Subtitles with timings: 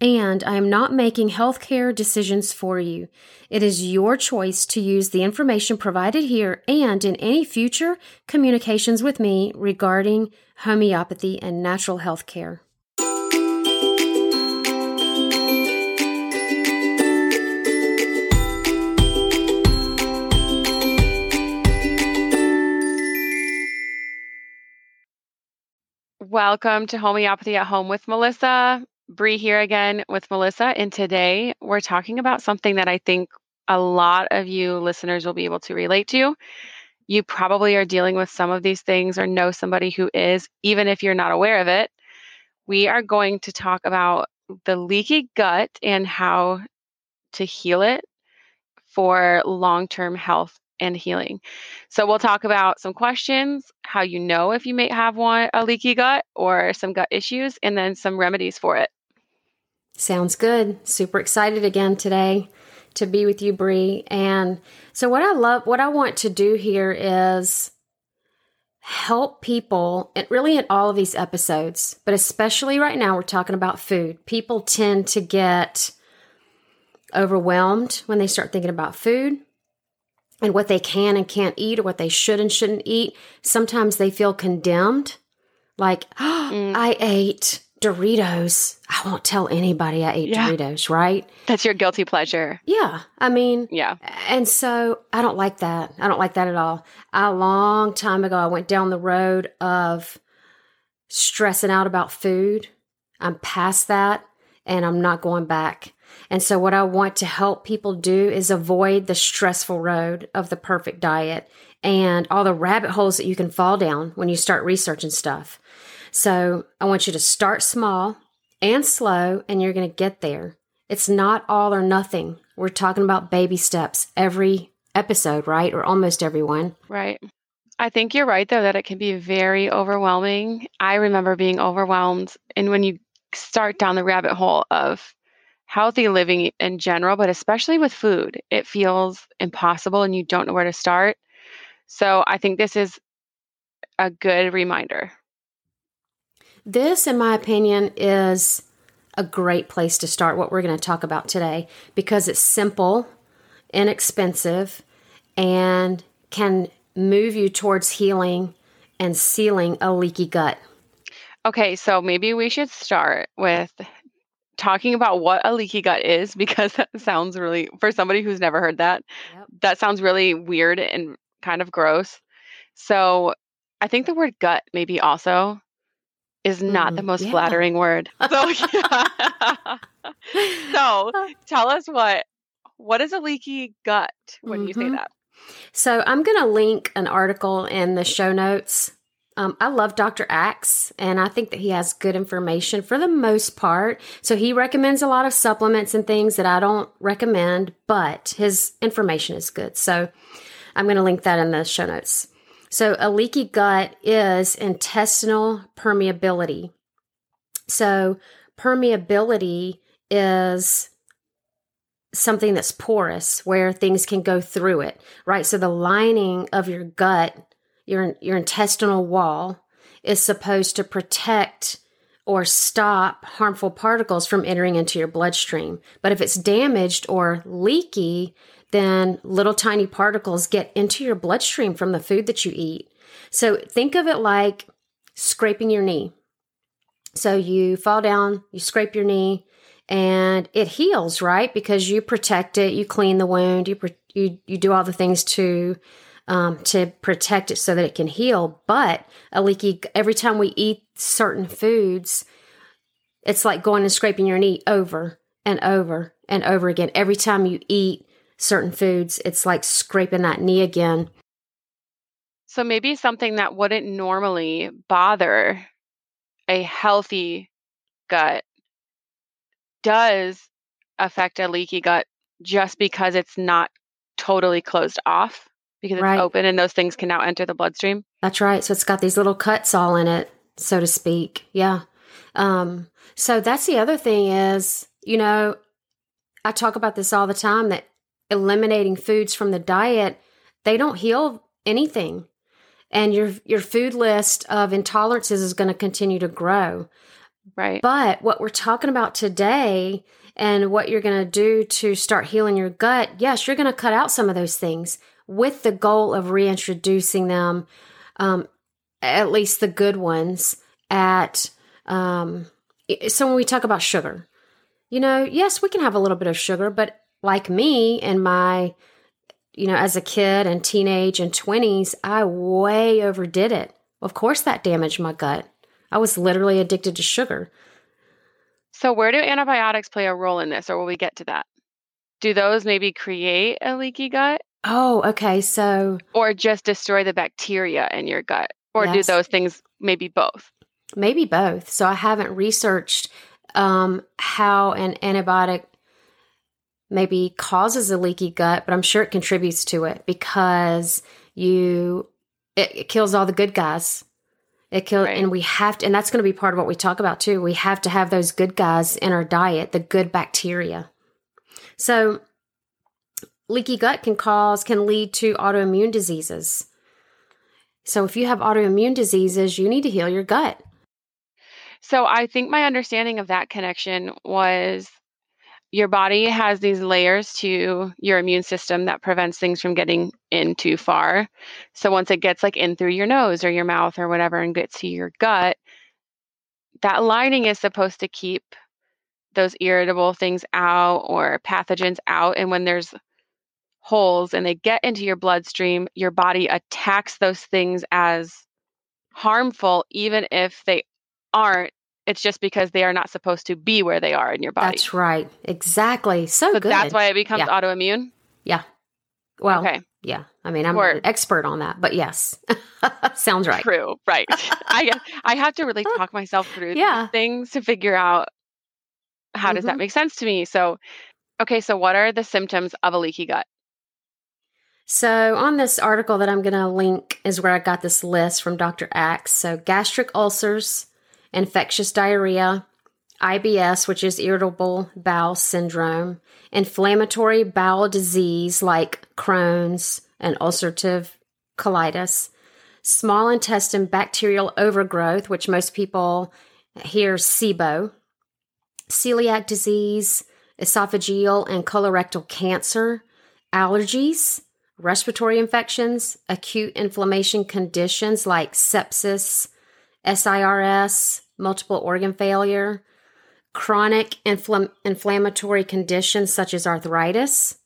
[0.00, 3.08] and I am not making healthcare decisions for you.
[3.48, 9.02] It is your choice to use the information provided here and in any future communications
[9.02, 12.60] with me regarding homeopathy and natural healthcare.
[26.20, 28.84] Welcome to Homeopathy at Home with Melissa.
[29.14, 33.30] Bree here again with Melissa, and today we're talking about something that I think
[33.68, 36.34] a lot of you listeners will be able to relate to.
[37.06, 40.88] You probably are dealing with some of these things or know somebody who is, even
[40.88, 41.90] if you're not aware of it.
[42.66, 44.28] We are going to talk about
[44.64, 46.62] the leaky gut and how
[47.34, 48.04] to heal it
[48.86, 51.40] for long term health and healing.
[51.90, 55.64] So we'll talk about some questions, how you know if you may have one a
[55.64, 58.90] leaky gut or some gut issues, and then some remedies for it.
[59.96, 60.86] Sounds good.
[60.86, 62.48] Super excited again today
[62.94, 64.04] to be with you, Bree.
[64.08, 64.60] And
[64.92, 67.70] so what I love, what I want to do here is
[68.80, 73.54] help people, and really in all of these episodes, but especially right now, we're talking
[73.54, 74.26] about food.
[74.26, 75.90] People tend to get
[77.14, 79.38] overwhelmed when they start thinking about food
[80.42, 83.16] and what they can and can't eat or what they should and shouldn't eat.
[83.40, 85.16] Sometimes they feel condemned,
[85.78, 86.74] like, oh, mm.
[86.76, 88.78] I ate Doritos.
[88.88, 90.48] I won't tell anybody I ate yeah.
[90.48, 91.28] Doritos, right?
[91.46, 92.60] That's your guilty pleasure.
[92.64, 93.00] Yeah.
[93.18, 93.96] I mean, yeah.
[94.28, 95.92] And so I don't like that.
[95.98, 96.84] I don't like that at all.
[97.12, 100.18] A long time ago, I went down the road of
[101.08, 102.68] stressing out about food.
[103.20, 104.24] I'm past that
[104.66, 105.92] and I'm not going back.
[106.30, 110.48] And so, what I want to help people do is avoid the stressful road of
[110.48, 111.50] the perfect diet
[111.82, 115.60] and all the rabbit holes that you can fall down when you start researching stuff.
[116.14, 118.16] So I want you to start small
[118.62, 120.56] and slow, and you're going to get there.
[120.88, 122.38] It's not all or nothing.
[122.56, 125.74] We're talking about baby steps every episode, right?
[125.74, 126.76] Or almost every one.
[126.88, 127.20] Right.
[127.80, 130.68] I think you're right, though, that it can be very overwhelming.
[130.78, 132.32] I remember being overwhelmed.
[132.54, 133.00] And when you
[133.34, 135.14] start down the rabbit hole of
[135.66, 140.52] healthy living in general, but especially with food, it feels impossible and you don't know
[140.52, 141.16] where to start.
[141.88, 143.00] So I think this is
[143.98, 145.10] a good reminder.
[146.66, 148.62] This, in my opinion, is
[149.16, 153.06] a great place to start what we're going to talk about today because it's simple,
[153.72, 154.82] inexpensive,
[155.36, 158.54] and can move you towards healing
[158.98, 160.58] and sealing a leaky gut.
[161.44, 163.72] Okay, so maybe we should start with
[164.56, 168.60] talking about what a leaky gut is because that sounds really, for somebody who's never
[168.60, 169.04] heard that,
[169.34, 169.46] yep.
[169.60, 172.20] that sounds really weird and kind of gross.
[172.74, 173.34] So
[173.82, 175.60] I think the word gut maybe also
[176.44, 177.30] is not mm, the most yeah.
[177.30, 178.10] flattering word.
[178.30, 179.78] So, yeah.
[180.72, 181.10] so
[181.46, 182.26] tell us what
[182.76, 184.12] what is a leaky gut
[184.42, 184.68] when mm-hmm.
[184.68, 184.96] you say mm-hmm.
[184.96, 185.10] that?
[185.72, 188.92] So I'm going to link an article in the show notes.
[189.36, 190.26] Um, I love Dr.
[190.28, 194.00] Axe, and I think that he has good information for the most part.
[194.22, 198.74] So he recommends a lot of supplements and things that I don't recommend, but his
[198.80, 199.76] information is good.
[199.76, 200.08] So
[200.76, 202.28] I'm going to link that in the show notes.
[202.74, 206.72] So, a leaky gut is intestinal permeability.
[207.68, 208.18] So,
[208.58, 209.74] permeability
[210.10, 210.90] is
[212.12, 215.46] something that's porous where things can go through it, right?
[215.46, 217.36] So, the lining of your gut,
[217.86, 219.64] your, your intestinal wall,
[220.02, 221.78] is supposed to protect
[222.26, 225.78] or stop harmful particles from entering into your bloodstream.
[226.02, 228.34] But if it's damaged or leaky,
[228.74, 232.88] then little tiny particles get into your bloodstream from the food that you eat.
[233.30, 234.66] So think of it like
[235.14, 236.12] scraping your knee.
[237.14, 239.46] So you fall down, you scrape your knee,
[239.88, 241.54] and it heals, right?
[241.54, 243.78] Because you protect it, you clean the wound, you
[244.12, 245.76] you you do all the things to
[246.26, 248.60] um, to protect it so that it can heal.
[248.66, 252.24] But a leaky, every time we eat certain foods,
[253.22, 256.90] it's like going and scraping your knee over and over and over again.
[256.92, 258.04] Every time you eat
[258.38, 261.10] certain foods, it's like scraping that knee again.
[262.46, 265.66] So maybe something that wouldn't normally bother
[266.48, 267.50] a healthy
[268.08, 268.44] gut
[269.82, 270.40] does
[270.98, 272.06] affect a leaky gut
[272.42, 273.70] just because it's not
[274.16, 275.48] totally closed off
[275.82, 276.20] because it's Right.
[276.20, 278.04] open and those things can now enter the bloodstream.
[278.22, 278.62] That's right.
[278.62, 281.46] So it's got these little cuts all in it, so to speak.
[281.52, 281.80] Yeah.
[282.34, 285.56] Um, so that's the other thing is, you know,
[286.44, 287.84] I talk about this all the time that
[288.34, 290.20] eliminating foods from the diet,
[290.64, 292.26] they don't heal anything.
[292.90, 296.88] And your your food list of intolerances is going to continue to grow.
[297.56, 297.80] Right.
[297.80, 300.04] But what we're talking about today
[300.36, 303.72] and what you're going to do to start healing your gut, yes, you're going to
[303.72, 307.66] cut out some of those things with the goal of reintroducing them,
[308.16, 308.48] um,
[309.02, 310.56] at least the good ones,
[310.90, 311.50] at.
[311.86, 312.46] Um,
[313.08, 314.26] so when we talk about sugar,
[314.90, 318.22] you know, yes, we can have a little bit of sugar, but like me and
[318.22, 318.74] my,
[319.52, 323.74] you know, as a kid and teenage and 20s, I way overdid it.
[324.02, 325.48] Of course, that damaged my gut.
[325.90, 327.50] I was literally addicted to sugar.
[328.72, 331.46] So where do antibiotics play a role in this or will we get to that?
[332.20, 335.42] Do those maybe create a leaky gut Oh, okay.
[335.42, 338.50] So or just destroy the bacteria in your gut?
[338.72, 340.50] Or do those things maybe both?
[340.96, 341.68] maybe both.
[341.68, 343.08] So I haven't researched
[343.54, 345.64] um, how an antibiotic
[346.90, 351.02] maybe causes a leaky gut, but I'm sure it contributes to it because
[351.34, 352.08] you
[352.56, 354.04] it, it kills all the good guys.
[354.70, 355.18] It kills, Right.
[355.18, 357.20] and we have to, and that's going to be part of what we talk about
[357.20, 357.40] too.
[357.40, 360.90] We have to have those good guys in our diet, the good bacteria.
[361.76, 362.20] So,
[363.48, 366.66] leaky gut can cause, can lead to autoimmune diseases.
[367.84, 370.60] So, if you have autoimmune diseases, you need to heal your gut.
[371.86, 374.88] So I think my understanding of that connection was
[375.74, 380.54] your body has these layers to your immune system that prevents things from getting in
[380.54, 381.26] too far.
[381.72, 384.54] So once it gets like in through your nose or your mouth or whatever and
[384.54, 385.56] gets to your gut,
[386.82, 388.44] that lining is supposed to keep
[389.34, 392.36] those irritable things out or pathogens out.
[392.36, 392.94] And when there's
[393.80, 398.32] holes and they get into your bloodstream, your body attacks those things as
[399.12, 400.84] harmful, even if they
[401.32, 401.72] aren't.
[402.06, 404.76] It's just because they are not supposed to be where they are in your body.
[404.76, 405.30] That's right.
[405.44, 406.26] Exactly.
[406.26, 406.70] So, so good.
[406.70, 407.60] that's why it becomes Yeah.
[407.60, 408.10] autoimmune.
[408.44, 408.62] Yeah.
[409.40, 410.24] Well, okay, yeah.
[410.44, 412.38] I mean, I'm Or- an expert on that, but yes,
[413.14, 413.62] sounds right.
[413.62, 414.26] true, right.
[414.68, 414.90] I
[415.24, 417.08] I have to really talk myself through Yeah.
[417.08, 418.28] things to figure out
[419.34, 419.78] how does that Mhm.
[419.78, 420.44] make sense to me.
[420.44, 420.76] So,
[421.40, 423.46] okay, so what are the symptoms of a leaky gut?
[424.86, 428.42] So, on this article that I'm going to link is where I got this list
[428.42, 428.86] from Dr.
[428.92, 429.32] Axe.
[429.32, 430.86] So, gastric ulcers,
[431.34, 432.66] infectious diarrhea,
[433.20, 436.20] IBS, which is irritable bowel syndrome,
[436.52, 441.10] inflammatory bowel disease like Crohn's and ulcerative
[441.58, 442.30] colitis,
[442.82, 446.32] small intestine bacterial overgrowth, which most people
[446.84, 447.92] hear SIBO,
[448.88, 450.24] celiac disease,
[450.60, 453.04] esophageal and colorectal cancer,
[453.52, 454.42] allergies,
[454.78, 459.48] respiratory infections, acute inflammation conditions like sepsis,
[460.04, 462.82] SIRS, multiple organ failure,
[463.52, 467.58] chronic inflam- inflammatory conditions such as arthritis,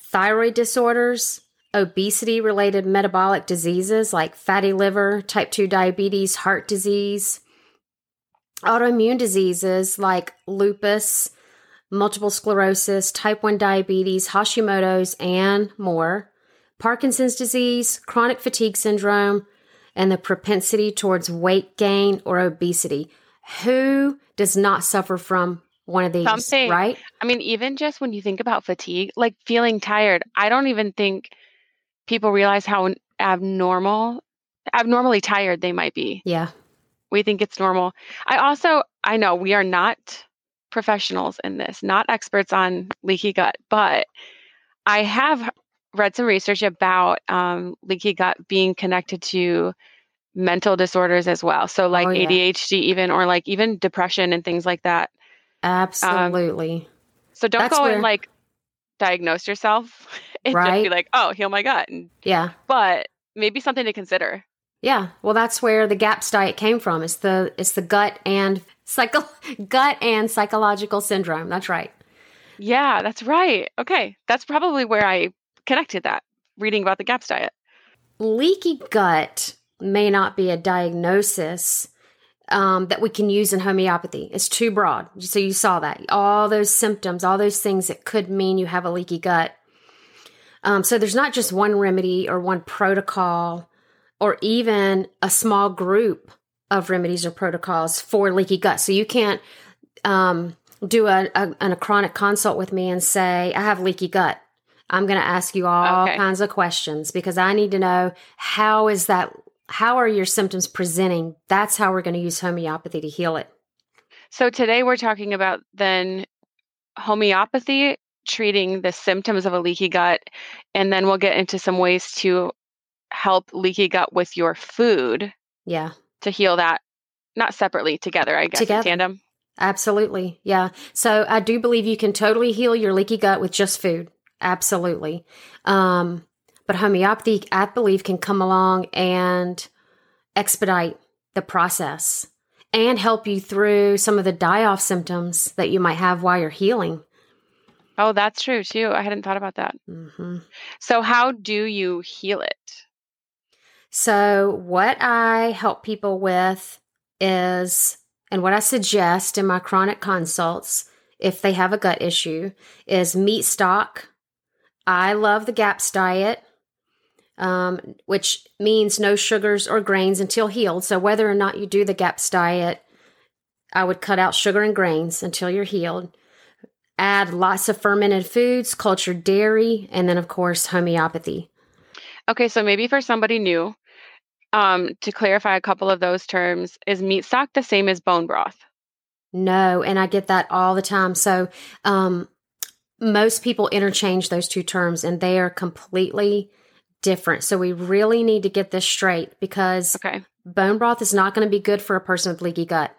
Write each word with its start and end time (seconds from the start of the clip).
thyroid 0.00 0.54
disorders, 0.54 1.40
obesity 1.74 2.40
related 2.40 2.86
metabolic 2.86 3.46
diseases 3.46 4.12
like 4.12 4.34
fatty 4.34 4.72
liver, 4.72 5.22
type 5.22 5.50
2 5.50 5.66
diabetes, 5.66 6.36
heart 6.36 6.66
disease, 6.66 7.40
autoimmune 8.62 9.18
diseases 9.18 9.98
like 9.98 10.34
lupus, 10.46 11.30
multiple 11.90 12.30
sclerosis, 12.30 13.12
type 13.12 13.42
1 13.42 13.58
diabetes, 13.58 14.28
Hashimoto's, 14.28 15.14
and 15.20 15.70
more, 15.78 16.30
Parkinson's 16.78 17.34
disease, 17.34 18.00
chronic 18.06 18.40
fatigue 18.40 18.76
syndrome, 18.76 19.46
and 19.98 20.10
the 20.12 20.16
propensity 20.16 20.92
towards 20.92 21.28
weight 21.28 21.76
gain 21.76 22.22
or 22.24 22.38
obesity. 22.38 23.10
Who 23.64 24.18
does 24.36 24.56
not 24.56 24.84
suffer 24.84 25.18
from 25.18 25.60
one 25.86 26.04
of 26.04 26.12
these, 26.12 26.24
Something. 26.24 26.70
right? 26.70 26.96
I 27.20 27.26
mean, 27.26 27.40
even 27.40 27.76
just 27.76 28.00
when 28.00 28.12
you 28.12 28.22
think 28.22 28.40
about 28.40 28.64
fatigue, 28.64 29.10
like 29.16 29.34
feeling 29.44 29.80
tired, 29.80 30.22
I 30.36 30.48
don't 30.50 30.68
even 30.68 30.92
think 30.92 31.30
people 32.06 32.30
realize 32.30 32.64
how 32.64 32.94
abnormal, 33.18 34.22
abnormally 34.72 35.20
tired 35.20 35.60
they 35.60 35.72
might 35.72 35.94
be. 35.94 36.22
Yeah. 36.24 36.50
We 37.10 37.22
think 37.22 37.42
it's 37.42 37.58
normal. 37.58 37.92
I 38.26 38.36
also, 38.36 38.82
I 39.02 39.16
know 39.16 39.34
we 39.34 39.54
are 39.54 39.64
not 39.64 39.98
professionals 40.70 41.40
in 41.42 41.56
this, 41.56 41.82
not 41.82 42.06
experts 42.08 42.52
on 42.52 42.90
leaky 43.02 43.32
gut, 43.32 43.56
but 43.68 44.06
I 44.86 45.02
have 45.02 45.50
read 45.94 46.14
some 46.16 46.26
research 46.26 46.62
about 46.62 47.20
um, 47.28 47.74
leaky 47.82 48.14
gut 48.14 48.36
being 48.48 48.74
connected 48.74 49.22
to 49.22 49.72
mental 50.34 50.76
disorders 50.76 51.26
as 51.26 51.42
well. 51.42 51.66
So, 51.68 51.88
like 51.88 52.06
Oh, 52.06 52.10
yeah. 52.10 52.28
ADHD, 52.28 52.72
even, 52.72 53.10
or 53.10 53.26
like 53.26 53.48
even 53.48 53.78
depression 53.78 54.32
and 54.32 54.44
things 54.44 54.64
like 54.66 54.82
that. 54.82 55.10
Absolutely. 55.62 56.88
So, 57.32 57.48
don't 57.48 57.62
That's 57.62 57.76
go 57.76 57.84
where- 57.84 57.94
and 57.94 58.02
like 58.02 58.28
diagnose 58.98 59.46
yourself 59.46 60.06
and 60.44 60.54
just 60.54 60.82
be 60.82 60.88
like, 60.88 61.08
oh, 61.12 61.32
heal 61.32 61.48
my 61.48 61.62
gut. 61.62 61.88
And, 61.88 62.10
yeah. 62.22 62.50
but 62.66 63.08
maybe 63.34 63.60
something 63.60 63.84
to 63.84 63.92
consider. 63.92 64.44
Yeah. 64.82 65.08
Well, 65.22 65.34
that's 65.34 65.60
where 65.60 65.86
the 65.88 65.96
GAPS 65.96 66.30
diet 66.30 66.56
came 66.56 66.78
from. 66.78 67.02
It's 67.02 67.16
the 67.16 67.52
it's 67.58 67.72
the 67.72 67.82
gut 67.82 68.20
and 68.24 68.62
psycho 68.84 69.24
gut 69.68 70.00
and 70.00 70.30
psychological 70.30 71.00
syndrome. 71.00 71.48
That's 71.48 71.68
right. 71.68 71.92
Yeah, 72.58 73.02
that's 73.02 73.22
right. 73.22 73.70
Okay. 73.78 74.16
That's 74.28 74.44
probably 74.44 74.84
where 74.84 75.04
I 75.04 75.32
connected 75.68 76.02
that 76.02 76.24
reading 76.58 76.82
about 76.82 76.98
the 76.98 77.04
GAPS 77.04 77.28
diet. 77.28 77.52
leaky 78.18 78.80
gut 78.90 79.54
may 79.80 80.10
not 80.10 80.36
be 80.36 80.50
a 80.50 80.56
diagnosis 80.56 81.88
um, 82.48 82.86
that 82.86 83.02
we 83.02 83.10
can 83.10 83.28
use 83.28 83.52
in 83.52 83.60
homeopathy. 83.60 84.30
It's 84.32 84.48
too 84.48 84.70
broad. 84.70 85.06
So 85.22 85.38
you 85.38 85.52
saw 85.52 85.78
that. 85.80 86.00
All 86.08 86.48
those 86.48 86.74
symptoms, 86.74 87.22
all 87.22 87.36
those 87.36 87.60
things 87.60 87.88
that 87.88 88.06
could 88.06 88.30
mean 88.30 88.56
you 88.56 88.64
have 88.66 88.86
a 88.86 88.90
leaky 88.90 89.18
gut. 89.18 89.54
Um, 90.64 90.82
so 90.82 90.96
there's 90.96 91.14
not 91.14 91.34
just 91.34 91.52
one 91.52 91.76
remedy 91.76 92.28
or 92.28 92.40
one 92.40 92.62
protocol 92.62 93.70
or 94.18 94.38
even 94.40 95.06
a 95.22 95.28
small 95.28 95.68
group 95.68 96.32
of 96.70 96.90
remedies 96.90 97.26
or 97.26 97.30
protocols 97.30 98.00
for 98.00 98.32
leaky 98.32 98.56
gut. 98.56 98.80
So 98.80 98.92
you 98.92 99.04
can't 99.04 99.40
um, 100.04 100.56
do 100.86 101.06
a, 101.06 101.28
a, 101.34 101.54
a, 101.60 101.76
chronic 101.76 102.14
consult 102.14 102.56
with 102.56 102.72
me 102.72 102.88
and 102.88 103.02
say, 103.02 103.52
I 103.54 103.60
have 103.60 103.80
leaky 103.80 104.08
gut. 104.08 104.40
I'm 104.90 105.06
going 105.06 105.20
to 105.20 105.26
ask 105.26 105.54
you 105.54 105.66
all 105.66 106.04
okay. 106.04 106.16
kinds 106.16 106.40
of 106.40 106.48
questions 106.50 107.10
because 107.10 107.38
I 107.38 107.52
need 107.52 107.72
to 107.72 107.78
know 107.78 108.12
how 108.36 108.88
is 108.88 109.06
that 109.06 109.32
how 109.68 109.98
are 109.98 110.08
your 110.08 110.24
symptoms 110.24 110.66
presenting? 110.66 111.36
That's 111.48 111.76
how 111.76 111.92
we're 111.92 112.02
going 112.02 112.14
to 112.14 112.20
use 112.20 112.40
homeopathy 112.40 113.02
to 113.02 113.08
heal 113.08 113.36
it. 113.36 113.50
So 114.30 114.50
today 114.50 114.82
we're 114.82 114.96
talking 114.96 115.34
about 115.34 115.60
then 115.74 116.24
homeopathy 116.98 117.96
treating 118.26 118.82
the 118.82 118.92
symptoms 118.92 119.46
of 119.46 119.52
a 119.52 119.60
leaky 119.60 119.88
gut 119.88 120.20
and 120.74 120.92
then 120.92 121.06
we'll 121.06 121.18
get 121.18 121.36
into 121.36 121.58
some 121.58 121.78
ways 121.78 122.12
to 122.12 122.52
help 123.10 123.50
leaky 123.52 123.88
gut 123.88 124.12
with 124.12 124.36
your 124.36 124.54
food. 124.54 125.32
Yeah. 125.64 125.90
To 126.22 126.30
heal 126.30 126.56
that 126.56 126.80
not 127.36 127.54
separately 127.54 127.98
together, 127.98 128.36
I 128.36 128.48
guess 128.48 128.60
together. 128.60 128.82
tandem. 128.82 129.20
Absolutely. 129.58 130.40
Yeah. 130.42 130.70
So 130.92 131.24
I 131.28 131.40
do 131.40 131.58
believe 131.58 131.86
you 131.86 131.96
can 131.96 132.12
totally 132.12 132.52
heal 132.52 132.76
your 132.76 132.92
leaky 132.92 133.16
gut 133.16 133.40
with 133.40 133.50
just 133.50 133.80
food. 133.80 134.10
Absolutely. 134.40 135.24
Um 135.64 136.24
but 136.66 136.76
homeopathy, 136.76 137.44
I 137.50 137.64
believe, 137.64 138.04
can 138.04 138.18
come 138.18 138.42
along 138.42 138.86
and 138.92 139.66
expedite 140.36 140.98
the 141.34 141.40
process 141.40 142.26
and 142.72 142.98
help 142.98 143.26
you 143.26 143.40
through 143.40 143.96
some 143.96 144.18
of 144.18 144.24
the 144.24 144.32
die 144.32 144.64
off 144.64 144.80
symptoms 144.80 145.52
that 145.52 145.70
you 145.70 145.80
might 145.80 145.94
have 145.94 146.22
while 146.22 146.38
you're 146.38 146.50
healing. 146.50 147.02
Oh, 147.96 148.12
that's 148.12 148.42
true 148.42 148.62
too. 148.62 148.90
I 148.94 149.02
hadn't 149.02 149.22
thought 149.22 149.36
about 149.36 149.56
that. 149.56 149.74
Mm-hmm. 149.88 150.38
So, 150.78 151.02
how 151.02 151.32
do 151.32 151.64
you 151.64 152.00
heal 152.00 152.40
it? 152.40 152.54
So, 153.90 154.62
what 154.64 154.96
I 155.00 155.50
help 155.50 155.82
people 155.82 156.20
with 156.20 156.78
is, 157.20 157.98
and 158.30 158.42
what 158.42 158.52
I 158.52 158.60
suggest 158.60 159.38
in 159.38 159.46
my 159.46 159.58
chronic 159.58 160.00
consults, 160.00 160.84
if 161.18 161.42
they 161.42 161.54
have 161.54 161.72
a 161.72 161.78
gut 161.78 162.00
issue, 162.00 162.52
is 162.86 163.16
meat 163.16 163.44
stock. 163.44 164.10
I 164.88 165.12
love 165.12 165.46
the 165.46 165.52
GAPS 165.52 165.92
diet 165.92 166.42
um, 167.38 167.94
which 168.06 168.46
means 168.58 168.98
no 168.98 169.16
sugars 169.16 169.68
or 169.68 169.80
grains 169.80 170.20
until 170.20 170.48
healed. 170.48 170.84
So, 170.84 170.98
whether 170.98 171.30
or 171.30 171.34
not 171.34 171.58
you 171.58 171.66
do 171.66 171.84
the 171.84 171.94
GAPS 171.94 172.28
diet, 172.30 172.82
I 173.72 173.84
would 173.84 174.00
cut 174.00 174.18
out 174.18 174.34
sugar 174.34 174.62
and 174.62 174.74
grains 174.74 175.22
until 175.22 175.48
you're 175.48 175.64
healed. 175.64 176.14
Add 176.98 177.32
lots 177.32 177.68
of 177.68 177.80
fermented 177.80 178.26
foods, 178.26 178.74
cultured 178.74 179.22
dairy, 179.22 179.88
and 179.92 180.08
then, 180.08 180.18
of 180.18 180.26
course, 180.26 180.66
homeopathy. 180.66 181.48
Okay, 182.28 182.48
so 182.48 182.62
maybe 182.62 182.88
for 182.88 183.00
somebody 183.00 183.38
new, 183.38 183.74
um, 184.52 184.90
to 185.02 185.12
clarify 185.12 185.56
a 185.56 185.60
couple 185.60 185.90
of 185.90 186.00
those 186.00 186.26
terms, 186.26 186.76
is 186.86 187.00
meat 187.00 187.24
stock 187.24 187.50
the 187.54 187.62
same 187.62 187.88
as 187.88 188.00
bone 188.00 188.26
broth? 188.26 188.56
No, 189.32 189.82
and 189.82 189.98
I 189.98 190.08
get 190.08 190.26
that 190.26 190.50
all 190.50 190.74
the 190.74 190.82
time. 190.82 191.14
So, 191.14 191.48
um, 191.84 192.28
most 193.00 193.42
people 193.42 193.68
interchange 193.68 194.28
those 194.28 194.48
two 194.48 194.62
terms, 194.62 195.04
and 195.04 195.20
they 195.20 195.38
are 195.38 195.50
completely 195.50 196.50
different. 197.02 197.44
So 197.44 197.58
we 197.58 197.72
really 197.72 198.22
need 198.22 198.42
to 198.42 198.48
get 198.48 198.70
this 198.70 198.84
straight 198.84 199.38
because 199.40 199.96
okay. 199.96 200.24
bone 200.44 200.78
broth 200.78 201.02
is 201.02 201.14
not 201.14 201.34
going 201.34 201.46
to 201.46 201.50
be 201.50 201.60
good 201.60 201.80
for 201.80 201.96
a 201.96 202.00
person 202.00 202.32
with 202.32 202.42
leaky 202.42 202.64
gut. 202.64 202.94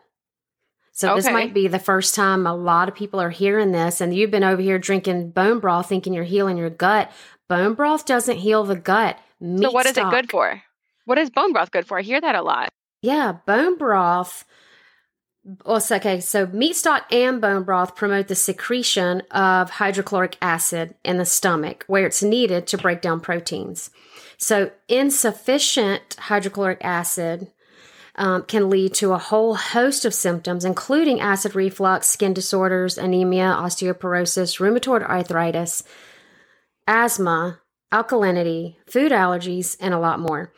So 0.92 1.12
okay. 1.12 1.22
this 1.22 1.32
might 1.32 1.54
be 1.54 1.68
the 1.68 1.80
first 1.80 2.16
time 2.16 2.46
a 2.46 2.56
lot 2.56 2.90
of 2.90 2.96
people 2.96 3.22
are 3.22 3.30
hearing 3.30 3.72
this 3.72 4.02
and 4.02 4.14
you've 4.14 4.32
been 4.32 4.44
over 4.44 4.62
here 4.62 4.78
drinking 4.80 5.32
bone 5.32 5.60
broth 5.60 5.88
thinking 5.88 6.14
you're 6.14 6.24
healing 6.24 6.58
your 6.58 6.70
gut. 6.70 7.12
Bone 7.48 7.74
broth 7.74 8.06
doesn't 8.06 8.38
heal 8.38 8.64
the 8.64 8.76
gut. 8.76 9.18
Meat 9.40 9.64
so 9.64 9.72
what 9.72 9.88
stock, 9.88 10.08
is 10.08 10.14
it 10.14 10.16
good 10.16 10.30
for? 10.30 10.62
What 11.06 11.18
is 11.18 11.30
bone 11.30 11.54
broth 11.54 11.72
good 11.72 11.88
for? 11.88 12.00
I 12.00 12.02
hear 12.02 12.20
that 12.20 12.36
a 12.36 12.42
lot. 12.42 12.70
Yeah, 13.02 13.34
bone 13.46 13.78
broth 13.78 14.44
okay, 15.66 16.20
so 16.20 16.48
meat 16.48 16.76
stock 16.76 17.12
and 17.12 17.42
bone 17.42 17.64
broth 17.64 17.96
promote 17.96 18.28
the 18.28 18.36
secretion 18.36 19.22
of 19.32 19.70
hydrochloric 19.70 20.38
acid 20.42 20.96
in 21.04 21.18
the 21.18 21.26
stomach 21.26 21.84
where 21.88 22.06
it's 22.06 22.22
needed 22.22 22.68
to 22.68 22.78
break 22.78 23.02
down 23.02 23.20
proteins. 23.20 23.90
So, 24.38 24.72
insufficient 24.88 26.16
hydrochloric 26.18 26.80
acid 26.82 27.52
um, 28.16 28.44
can 28.44 28.70
lead 28.70 28.94
to 28.96 29.14
a 29.14 29.18
whole 29.18 29.56
host 29.56 30.06
of 30.06 30.14
symptoms, 30.14 30.66
including 30.66 31.20
acid 31.20 31.56
reflux, 31.56 32.08
skin 32.08 32.34
disorders, 32.34 32.98
anemia, 32.98 33.56
osteoporosis, 33.58 34.60
rheumatoid 34.60 35.04
arthritis, 35.04 35.84
asthma, 36.88 37.60
alkalinity, 37.92 38.76
food 38.88 39.12
allergies, 39.12 39.76
and 39.80 39.94
a 39.94 40.00
lot 40.00 40.20
more. 40.20 40.54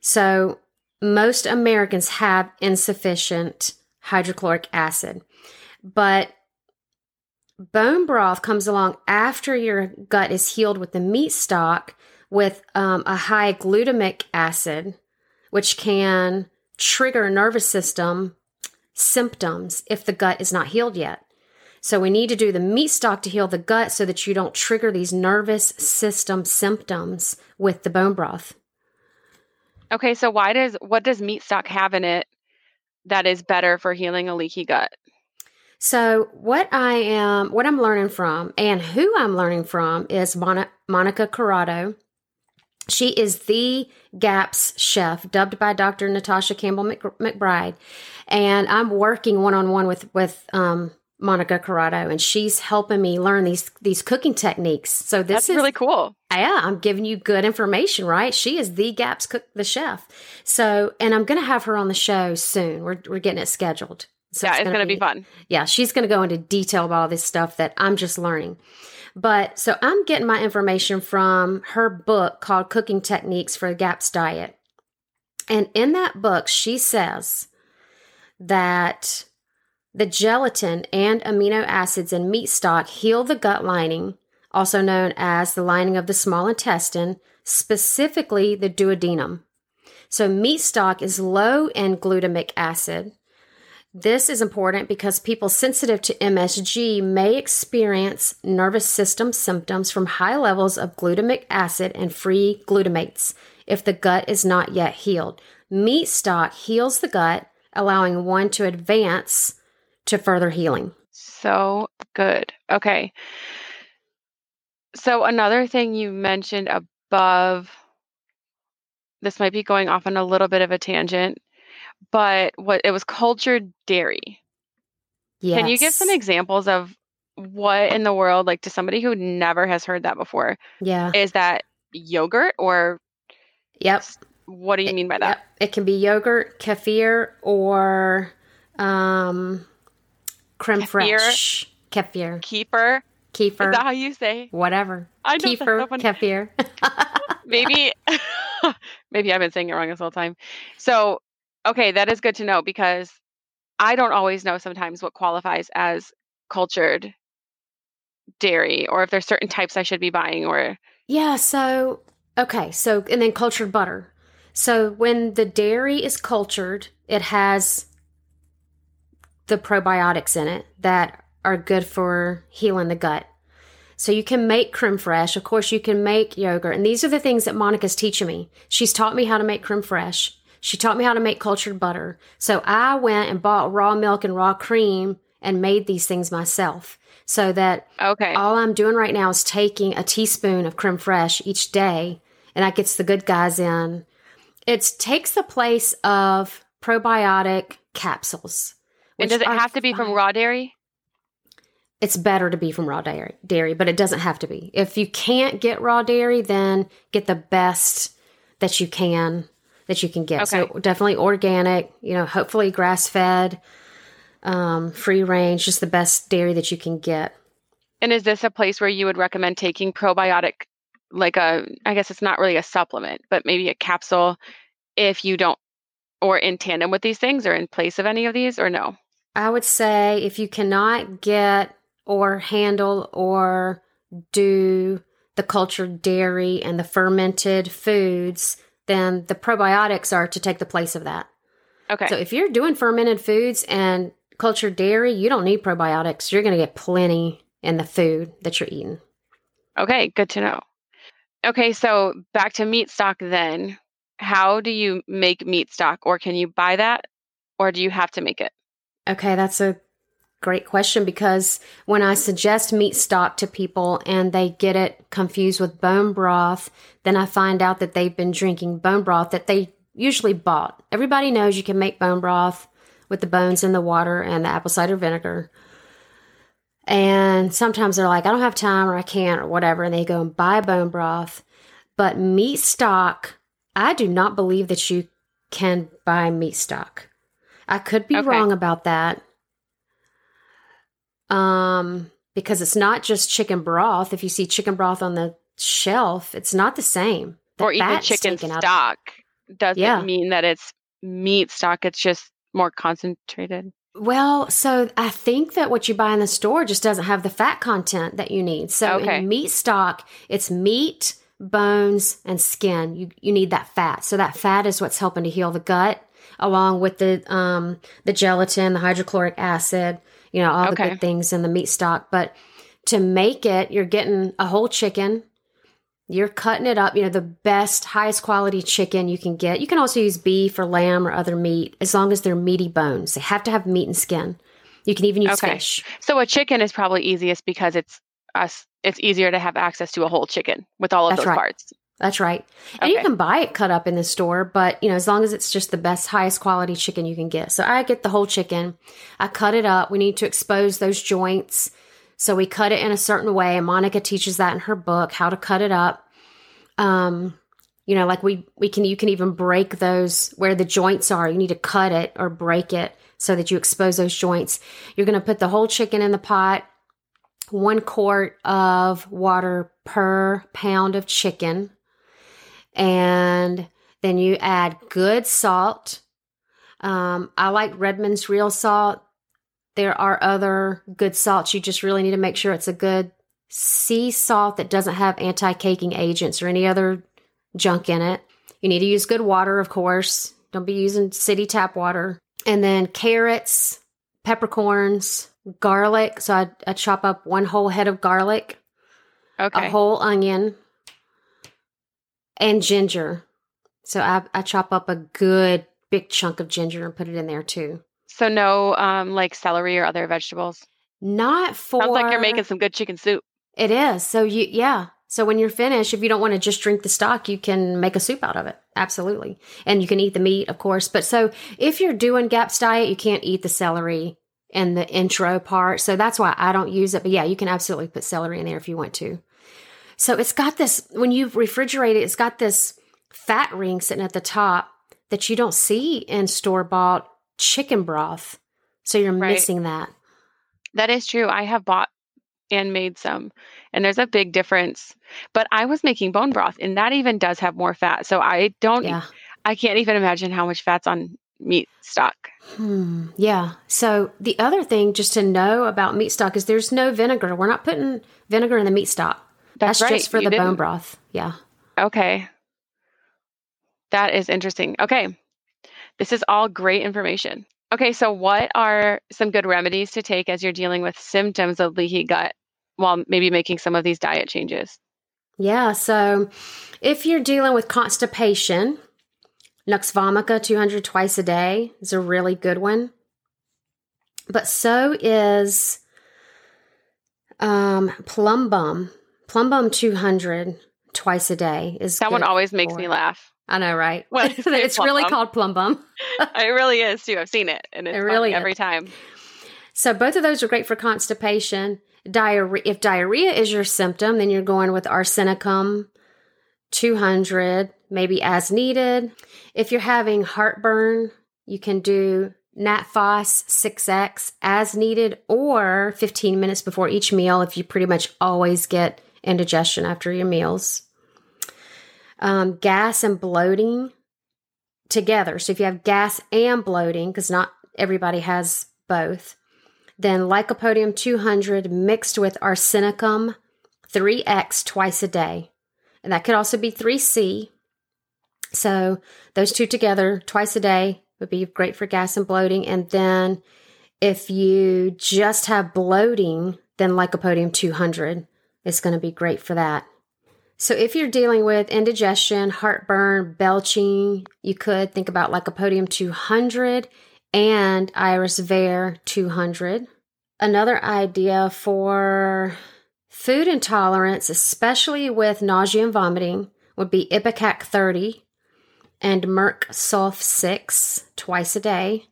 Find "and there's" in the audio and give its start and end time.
443.72-443.98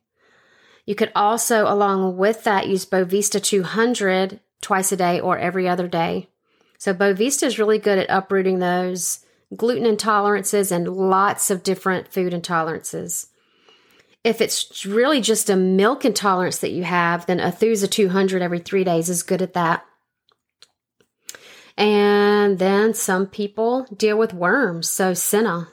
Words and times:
You 0.85 0.95
could 0.95 1.11
also, 1.13 1.67
along 1.67 2.15
with 2.15 2.45
that, 2.45 2.67
use 2.67 2.85
Bovista 2.85 3.43
200 3.43 4.39
twice 4.61 4.93
a 4.93 4.97
day 4.97 5.19
or 5.19 5.37
every 5.37 5.67
other 5.67 5.89
day. 5.89 6.29
So 6.77 6.93
Bovista 6.93 7.43
is 7.43 7.59
really 7.59 7.79
good 7.79 7.97
at 7.97 8.09
uprooting 8.09 8.59
those 8.59 9.25
gluten 9.55 9.85
intolerances 9.85 10.71
and 10.71 10.87
lots 10.87 11.49
of 11.49 11.63
different 11.63 12.11
food 12.11 12.33
intolerances. 12.33 13.27
If 14.23 14.41
it's 14.41 14.85
really 14.85 15.21
just 15.21 15.49
a 15.49 15.55
milk 15.55 16.03
intolerance 16.03 16.59
that 16.59 16.71
you 16.71 16.83
have, 16.83 17.25
then 17.25 17.39
Aethusa 17.39 17.89
200 17.89 18.41
every 18.41 18.59
three 18.59 18.83
days 18.83 19.09
is 19.09 19.23
good 19.23 19.41
at 19.41 19.53
that. 19.53 19.85
And 21.77 22.59
then 22.59 22.93
some 22.93 23.27
people 23.27 23.85
deal 23.95 24.17
with 24.17 24.33
worms. 24.33 24.89
So 24.89 25.13
Cina 25.13 25.69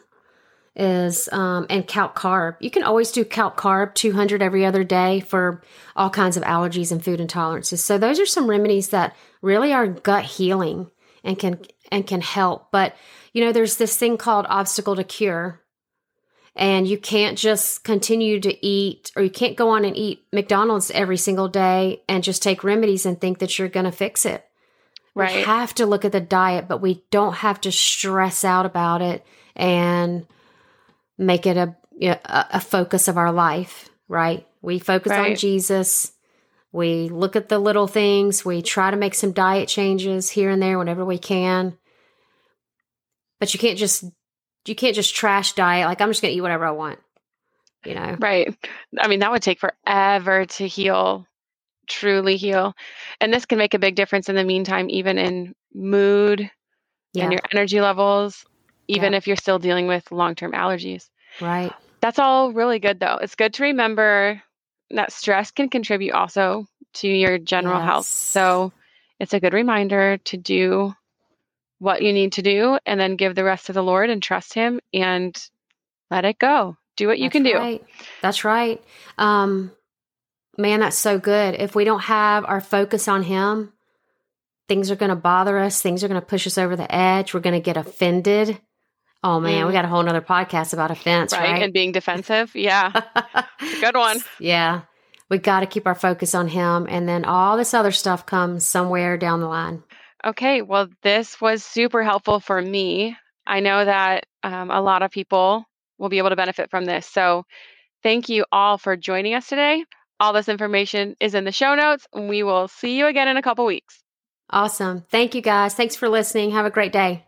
is, 0.77 1.29
um, 1.33 1.67
and 1.71 1.87
Calc 1.87 2.15
Carb. 2.15 2.57
You 2.61 2.71
can 2.71 2.83
always 2.83 3.11
do 3.11 3.25
Calc 3.25 3.57
Carb 3.57 3.95
200 3.95 4.43
every 4.43 4.67
other 4.67 4.85
day 4.85 5.21
for 5.21 5.63
all 5.97 6.11
kinds 6.11 6.37
of 6.37 6.43
allergies 6.43 6.93
and 6.93 7.03
food 7.03 7.21
intolerances. 7.21 7.79
So 7.79 7.97
those 7.97 8.21
are 8.21 8.27
some 8.27 8.49
remedies 8.49 8.89
that 8.89 9.17
really 9.41 9.73
are 9.73 9.87
gut 9.87 10.25
healing 10.25 10.91
and 11.25 11.39
can 11.39 11.59
and 11.91 12.07
can 12.07 12.21
help. 12.21 12.71
But 12.71 12.95
you 13.33 13.45
know, 13.45 13.53
there's 13.53 13.77
this 13.77 13.97
thing 13.97 14.17
called 14.17 14.47
obstacle 14.49 14.95
to 14.97 15.05
cure. 15.05 15.61
And 16.57 16.87
you 16.87 16.99
can't 16.99 17.37
just 17.37 17.83
continue 17.83 18.39
to 18.39 18.65
eat 18.65 19.11
or 19.17 19.25
you 19.25 19.31
can't 19.31 19.57
go 19.57 19.71
on 19.71 19.85
and 19.85 19.97
eat 19.97 20.25
McDonald's 20.33 20.93
every 20.93 21.17
single 21.17 21.49
day 21.49 22.03
and 22.09 22.23
just 22.23 22.45
take 22.45 22.63
remedies 22.63 23.05
and 23.05 23.21
think 23.21 23.41
that 23.41 23.59
you're 23.59 23.69
going 23.69 23.87
to 23.87 23.91
fix 23.91 24.25
it. 24.25 24.45
Right. 25.17 25.35
We 25.35 25.43
have 25.43 25.75
to 25.75 25.87
look 25.87 26.05
at 26.05 26.13
the 26.13 26.21
diet, 26.21 26.69
but 26.69 26.81
we 26.81 27.03
don't 27.11 27.35
have 27.35 27.61
to 27.63 27.73
stress 27.73 28.45
out 28.45 28.67
about 28.67 29.03
it 29.03 29.27
and 29.57 30.29
make 31.19 31.45
it 31.45 31.57
a 31.57 31.75
a 32.01 32.61
focus 32.61 33.09
of 33.09 33.17
our 33.17 33.33
life, 33.33 33.89
right? 34.09 34.47
We 34.63 34.79
focus 34.79 35.11
right. 35.11 35.31
on 35.31 35.37
Jesus 35.37 36.14
we 36.75 37.09
look 37.09 37.37
at 37.37 37.49
the 37.49 37.61
little 37.61 37.87
things. 37.87 38.45
We 38.45 38.61
try 38.61 38.91
to 38.91 38.97
make 38.97 39.15
some 39.15 39.31
diet 39.31 39.69
changes 39.69 40.29
here 40.29 40.51
and 40.51 40.61
there 40.61 40.77
whenever 40.77 41.05
we 41.05 41.19
can. 41.19 41.79
But 43.39 43.55
you 43.55 43.61
can't 43.61 43.79
just 43.79 44.05
you 44.67 44.75
can't 44.75 44.97
just 44.97 45.15
trash 45.15 45.53
diet 45.53 45.87
like 45.87 46.01
I'm 46.01 46.11
just 46.11 46.21
going 46.21 46.33
to 46.33 46.37
eat 46.37 46.41
whatever 46.41 46.67
I 46.67 46.73
want. 46.73 46.99
You 47.87 47.95
know. 47.95 48.17
Right. 48.19 48.53
I 48.99 49.07
mean, 49.07 49.21
that 49.21 49.31
would 49.31 49.43
take 49.43 49.61
forever 49.61 50.47
to 50.47 50.67
heal, 50.67 51.29
truly 51.89 52.37
heal. 52.37 52.75
And 53.21 53.33
this 53.33 53.47
can 53.47 53.59
make 53.59 53.75
a 53.75 53.79
big 53.79 53.95
difference 53.95 54.29
in 54.29 54.35
the 54.35 54.43
meantime 54.43 54.91
even 54.91 55.17
in 55.17 55.55
mood 55.73 56.51
yeah. 57.13 57.23
and 57.23 57.33
your 57.33 57.43
energy 57.53 57.81
levels, 57.81 58.45
even 58.89 59.13
yeah. 59.13 59.19
if 59.19 59.29
you're 59.29 59.37
still 59.37 59.61
dealing 59.61 59.87
with 59.87 60.11
long-term 60.11 60.51
allergies. 60.51 61.09
Right. 61.41 61.73
That's 62.01 62.19
all 62.19 62.53
really 62.53 62.81
good 62.81 62.99
though. 62.99 63.19
It's 63.23 63.37
good 63.37 63.55
to 63.55 63.63
remember 63.63 64.43
that 64.95 65.13
stress 65.13 65.51
can 65.51 65.69
contribute 65.69 66.13
also 66.13 66.67
to 66.95 67.09
your 67.09 67.39
general 67.39 67.79
yes. 67.79 67.87
health. 67.87 68.07
So 68.07 68.73
it's 69.21 69.35
a 69.35 69.41
good 69.41 69.53
reminder 69.53 70.19
to 70.19 70.37
do 70.37 70.95
what 71.79 72.03
you 72.03 72.13
need 72.13 72.33
to 72.33 72.43
do 72.43 72.79
and 72.87 72.99
then 72.99 73.17
give 73.17 73.35
the 73.35 73.45
rest 73.45 73.67
to 73.67 73.73
the 73.73 73.83
Lord 73.83 74.11
and 74.11 74.23
trust 74.23 74.55
Him 74.55 74.81
and 74.93 75.37
let 76.11 76.25
it 76.25 76.39
go. 76.39 76.77
Do 76.97 77.09
what 77.09 77.19
you 77.19 77.25
that's 77.25 77.33
can 77.33 77.45
right. 77.45 77.87
do. 77.87 77.95
That's 78.23 78.45
right. 78.45 78.83
Um, 79.19 79.73
man, 80.57 80.81
that's 80.81 80.99
so 80.99 81.19
good. 81.19 81.57
If 81.57 81.75
we 81.75 81.85
don't 81.85 82.03
have 82.05 82.45
our 82.45 82.61
focus 82.61 83.09
on 83.09 83.25
Him, 83.25 83.73
things 84.69 84.91
are 84.91 84.97
going 84.97 85.11
to 85.11 85.17
bother 85.17 85.59
us. 85.59 85.83
Things 85.83 86.05
are 86.05 86.09
going 86.09 86.21
to 86.21 86.27
push 86.27 86.47
us 86.47 86.57
over 86.57 86.77
the 86.77 86.93
edge. 86.95 87.35
We're 87.35 87.41
going 87.41 87.55
to 87.55 87.61
get 87.61 87.77
offended. 87.77 88.61
Oh 89.25 89.41
man, 89.41 89.65
mm. 89.65 89.67
we 89.67 89.73
got 89.73 89.87
a 89.87 89.89
whole 89.89 90.03
nother 90.03 90.21
podcast 90.21 90.75
about 90.75 90.91
offense, 90.91 91.33
right? 91.33 91.53
right? 91.53 91.63
And 91.63 91.73
being 91.73 91.93
defensive. 91.93 92.55
Yeah. 92.55 92.93
good 93.81 93.97
one. 93.97 94.21
Yeah. 94.39 94.83
We 95.31 95.39
got 95.39 95.61
to 95.61 95.67
keep 95.67 95.87
our 95.87 95.95
focus 95.95 96.35
on 96.35 96.47
him. 96.47 96.87
And 96.91 97.09
then 97.09 97.25
all 97.25 97.57
this 97.57 97.73
other 97.73 97.91
stuff 97.91 98.27
comes 98.27 98.67
somewhere 98.67 99.17
down 99.17 99.41
the 99.41 99.49
line. 99.49 99.83
Okay. 100.23 100.61
Well, 100.61 100.89
this 101.03 101.41
was 101.41 101.65
super 101.65 102.03
helpful 102.03 102.39
for 102.39 102.61
me. 102.61 103.17
I 103.47 103.61
know 103.61 103.83
that 103.83 104.27
um, 104.43 104.71
a 104.71 104.83
lot 104.83 105.01
of 105.01 105.11
people 105.11 105.65
will 105.99 106.11
be 106.11 106.19
able 106.19 106.31
to 106.31 106.37
benefit 106.37 106.71
from 106.71 106.85
this. 106.85 107.07
So 107.07 107.45
thank 108.03 108.29
you 108.29 108.45
all 108.53 108.77
for 108.77 108.95
joining 108.95 109.33
us 109.33 109.49
today. 109.49 109.87
All 110.21 110.35
this 110.35 110.51
information 110.51 111.17
is 111.19 111.35
in 111.35 111.45
the 111.45 111.53
show 111.53 111.75
notes. 111.75 112.07
We 112.15 112.43
will 112.43 112.69
see 112.69 112.99
you 112.99 113.07
again 113.07 113.29
in 113.29 113.39
a 113.39 113.43
couple 113.43 113.65
weeks. 113.65 114.03
Awesome. 114.51 115.03
Thank 115.11 115.35
you 115.35 115.41
guys. 115.41 115.75
Thanks 115.75 115.97
for 115.97 116.11
listening. 116.11 116.51
Have 116.51 116.67
a 116.67 116.71
great 116.71 116.93
day. 116.93 117.25